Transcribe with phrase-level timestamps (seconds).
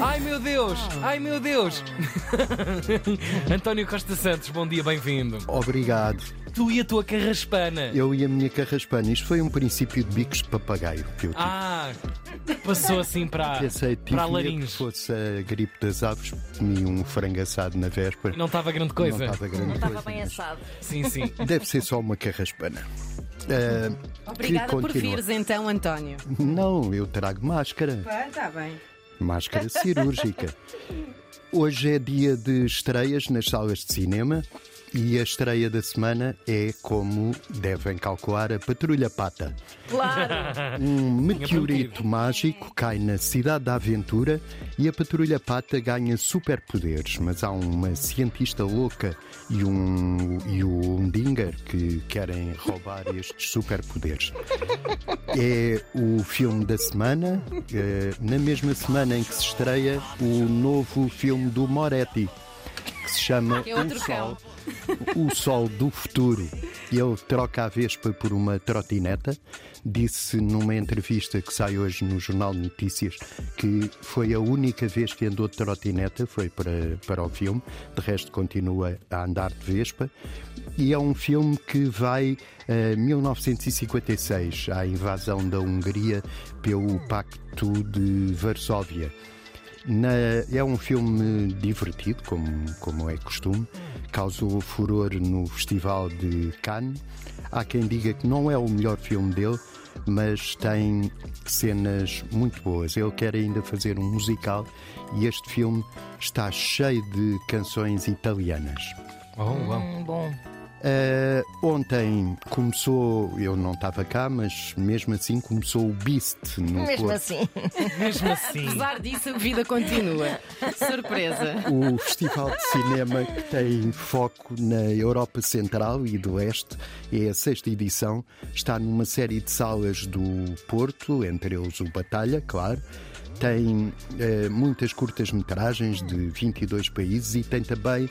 [0.00, 0.78] Ai meu Deus!
[1.02, 1.82] Ai meu Deus!
[3.52, 5.38] António Costa Santos, bom dia, bem-vindo.
[5.48, 6.22] Obrigado.
[6.54, 7.90] Tu e a tua carraspana.
[7.92, 9.10] Eu e a minha carraspana.
[9.10, 11.34] Isto foi um princípio de bicos de papagaio que eu tive.
[11.36, 11.92] Ah,
[12.64, 14.66] passou assim para, Pensei, tive para a laringe.
[14.74, 18.34] fosse a gripe das aves, comi um frango assado na véspera.
[18.36, 19.18] Não estava grande coisa.
[19.18, 20.08] Não estava grande Estava coisa.
[20.10, 20.60] bem mas assado.
[20.80, 21.32] Sim, sim.
[21.44, 22.86] Deve ser só uma carraspana.
[23.50, 23.92] Ah,
[24.30, 25.10] Obrigada por continua.
[25.16, 26.16] vires então, António.
[26.38, 28.02] Não, eu trago máscara.
[28.28, 28.80] Está bem.
[29.18, 30.54] Máscara cirúrgica.
[31.52, 34.42] Hoje é dia de estreias nas salas de cinema
[34.96, 39.54] e a estreia da semana é, como devem calcular, a Patrulha Pata.
[39.88, 40.34] Claro.
[40.80, 44.40] Um meteorito mágico cai na cidade da aventura
[44.78, 49.16] e a Patrulha Pata ganha superpoderes, mas há uma cientista louca
[49.50, 54.32] e um, e um Dinger que querem roubar estes superpoderes.
[55.28, 57.42] É o filme da semana,
[57.72, 62.28] eh, na mesma semana em que se estreia o novo filme do Moretti,
[63.06, 64.38] que se chama Que é O Sol,
[65.14, 66.48] o Sol do Futuro.
[66.92, 69.36] Ele troca a Vespa por uma trotineta.
[69.84, 73.16] Disse numa entrevista que sai hoje no Jornal de Notícias
[73.56, 77.62] que foi a única vez que andou de trotineta, foi para, para o filme.
[77.94, 80.10] De resto, continua a andar de Vespa.
[80.76, 82.36] E é um filme que vai
[82.68, 86.22] a 1956, à invasão da Hungria
[86.60, 89.12] pelo Pacto de Varsóvia.
[89.86, 90.08] Na-
[90.52, 92.46] é um filme divertido, como,
[92.80, 93.66] como é costume.
[94.12, 97.02] Causou furor no Festival de Cannes.
[97.52, 99.58] Há quem diga que não é o melhor filme dele,
[100.06, 101.10] mas tem
[101.44, 102.96] cenas muito boas.
[102.96, 104.66] Ele quer ainda fazer um musical
[105.16, 105.84] e este filme
[106.18, 108.82] está cheio de canções italianas.
[109.38, 109.54] Uau.
[109.54, 110.32] Hum, bom.
[110.76, 117.06] Uh, ontem começou, eu não estava cá, mas mesmo assim começou o Beast no Mesmo
[117.06, 117.16] Porto.
[117.16, 117.48] assim.
[117.98, 118.68] Mesmo assim.
[118.68, 120.38] Apesar disso, a vida continua.
[120.76, 121.54] Surpresa.
[121.70, 126.76] o festival de cinema que tem foco na Europa Central e do Leste.
[127.12, 128.24] É a sexta edição.
[128.54, 130.20] Está numa série de salas do
[130.68, 132.80] Porto, entre eles o Batalha, claro.
[133.40, 138.08] Tem eh, muitas curtas-metragens de 22 países e tem também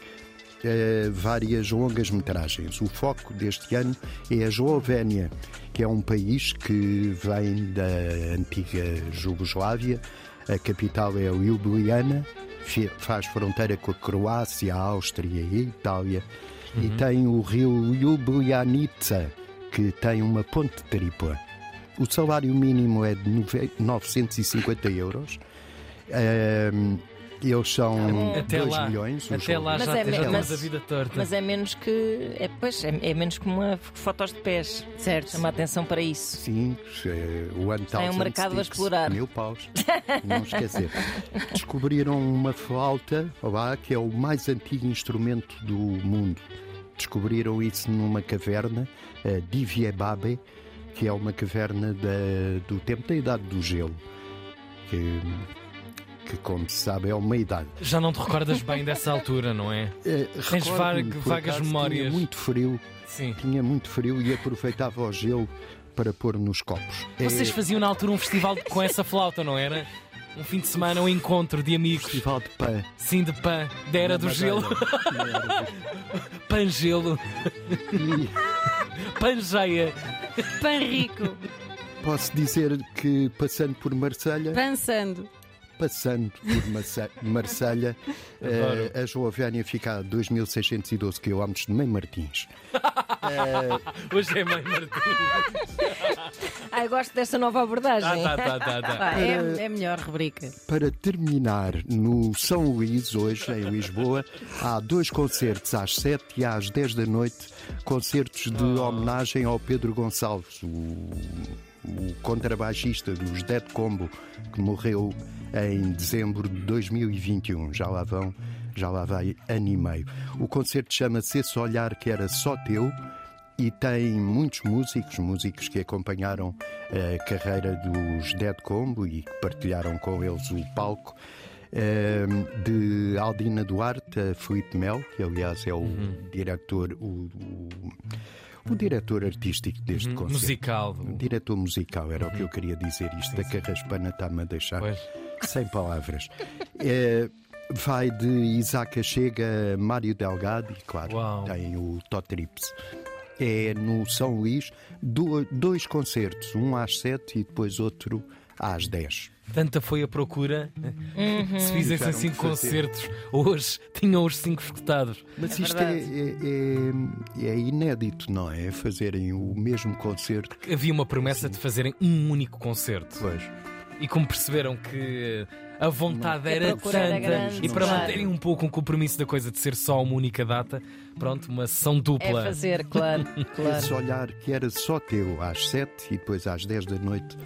[0.64, 2.82] eh, várias longas-metragens.
[2.82, 3.96] O foco deste ano
[4.32, 5.30] é a Eslovénia,
[5.74, 10.00] que é um país que vem da antiga Jugoslávia.
[10.48, 12.26] A capital é Ljubljana,
[13.00, 16.24] faz fronteira com a Croácia, a Áustria e a Itália.
[16.78, 19.32] E tem o rio Ljubljanica,
[19.72, 21.40] que tem uma ponte tripla.
[21.98, 25.40] O salário mínimo é de nove- 950 euros.
[26.10, 26.98] Ehm,
[27.52, 29.32] eles são Até 2 lá, milhões.
[29.32, 31.14] até lá Mas já, é já mas- a vida torta.
[31.16, 32.32] Mas é menos que.
[32.40, 34.86] É, pois, é, é menos que uma fotos de pés.
[34.98, 35.32] Certo.
[35.32, 36.38] Chama a atenção para isso.
[36.38, 39.10] Sim, eh, o ano Tem um mercado a explorar.
[39.10, 39.70] Mil paus.
[40.24, 40.90] Não esquecer.
[41.54, 46.42] Descobriram uma flauta lá que é o mais antigo instrumento do mundo.
[46.98, 48.88] Descobriram isso numa caverna,
[49.26, 50.40] a Diviebabe,
[50.94, 53.94] que é uma caverna da- do tempo da Idade do Gelo.
[54.90, 55.20] Que,
[56.36, 57.68] que, como se sabe, é uma idade.
[57.82, 59.92] Já não te recordas bem dessa altura, não é?
[60.06, 62.00] Eh, Tens vagas memórias.
[62.02, 63.34] Tinha muito frio, Sim.
[63.40, 65.48] tinha muito frio e aproveitava o gelo
[65.96, 67.06] para pôr nos copos.
[67.18, 69.86] Vocês Eh, faziam na altura um festival com essa flauta, não era?
[70.38, 72.04] Um fim de semana, um encontro de amigos.
[72.06, 72.84] Festival de pã.
[72.98, 74.64] Sim, de pã, da era do gelo.
[76.50, 77.18] Pangelo.
[79.20, 79.94] Pangeia.
[80.62, 81.38] Pan rico.
[82.04, 85.28] posso dizer que passando por Marselha, Pensando.
[85.78, 87.96] Passando por Marse- Marselha,
[88.42, 92.48] eh, a Eslovénia fica a 2.612 km de Mãe Martins.
[94.14, 94.90] Hoje é mãe Martins.
[96.72, 98.26] Ah, eu gosto dessa nova abordagem.
[98.26, 99.20] Ah, tá, tá, tá, tá.
[99.20, 100.52] É, é melhor rubrica.
[100.68, 104.24] Para terminar, no São Luís, hoje em Lisboa,
[104.62, 107.48] há dois concertos às 7 e às 10 da noite,
[107.84, 110.68] concertos de homenagem ao Pedro Gonçalves, o,
[111.88, 114.10] o contrabaixista dos Dead Combo,
[114.54, 115.14] que morreu
[115.54, 117.74] em dezembro de 2021.
[117.74, 118.34] Já lá vão,
[118.76, 120.06] já lá vai ano e meio.
[120.40, 122.92] O concerto chama-se Esse Olhar Que Era Só Teu
[123.58, 126.54] e tem muitos músicos, músicos que acompanharam
[126.92, 131.16] a carreira dos Dead Combo e que partilharam com eles o palco.
[131.72, 132.26] eh,
[132.66, 135.86] De Aldina Duarte a Felipe Mel, que aliás é o
[136.34, 137.70] diretor, o, o,
[138.70, 140.34] o diretor artístico deste concerto.
[140.34, 140.94] Musical.
[141.18, 143.12] Diretor musical, era o que eu queria dizer.
[143.20, 145.00] Isto da carraspana está-me a deixar Pois.
[145.44, 146.28] sem palavras.
[146.78, 147.30] É,
[147.72, 151.46] vai de Isaac Chega a Mário Delgado e, claro, Uau.
[151.46, 152.74] tem o Totrips.
[153.40, 154.72] É no São Luís,
[155.02, 158.24] do- dois concertos, um às sete e depois outro
[158.60, 159.32] às 10.
[159.54, 160.72] Tanta foi a procura.
[160.78, 161.60] Uhum.
[161.60, 162.50] Se fizessem cinco fazer.
[162.50, 165.24] concertos, hoje tinham os cinco escutados.
[165.38, 168.72] Mas É isto é, é- é- é inédito, não é?
[168.72, 170.58] Fazerem o mesmo concerto.
[170.72, 173.18] Havia uma promessa de fazerem um único concerto.
[173.20, 173.42] Pois.
[174.02, 175.48] E como perceberam que
[175.80, 178.02] a vontade A era procura era tanta grande, e para claro.
[178.02, 180.82] manterem um pouco o compromisso da coisa de ser só uma única data,
[181.18, 182.44] pronto, uma sessão É dupla.
[182.44, 183.24] fazer, claro,
[183.56, 183.78] claro.
[183.78, 187.38] Esse olhar que era só teu às 7 e depois às 10 da noite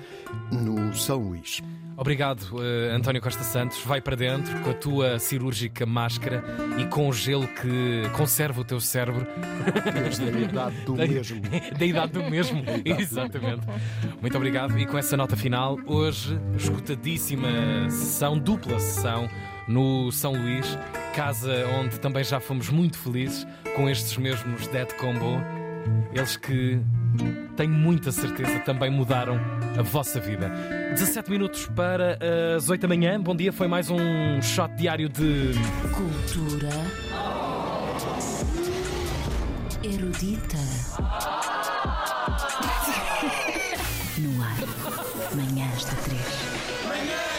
[0.52, 1.62] no São Luís.
[2.00, 3.84] Obrigado, eh, António Costa Santos.
[3.84, 6.42] Vai para dentro com a tua cirúrgica máscara
[6.78, 9.28] e com o gelo que conserva o teu cérebro
[9.94, 11.42] Desde a idade do mesmo.
[11.78, 12.64] da idade do mesmo.
[12.86, 13.68] Exatamente.
[14.22, 14.80] Muito obrigado.
[14.80, 17.50] E com essa nota final, hoje, escutadíssima
[17.90, 19.28] sessão, dupla sessão
[19.68, 20.80] no São Luís,
[21.14, 23.46] casa onde também já fomos muito felizes
[23.76, 25.44] com estes mesmos Dead Combo.
[26.14, 26.80] Eles que
[27.56, 29.40] tenho muita certeza também mudaram
[29.78, 30.50] a vossa vida.
[30.92, 32.18] 17 minutos para
[32.56, 33.20] as 8 da manhã.
[33.20, 35.52] Bom dia, foi mais um shot diário de.
[35.94, 36.70] Cultura
[39.84, 40.58] erudita.
[44.20, 44.58] No ar,
[45.34, 47.39] manhãs da três.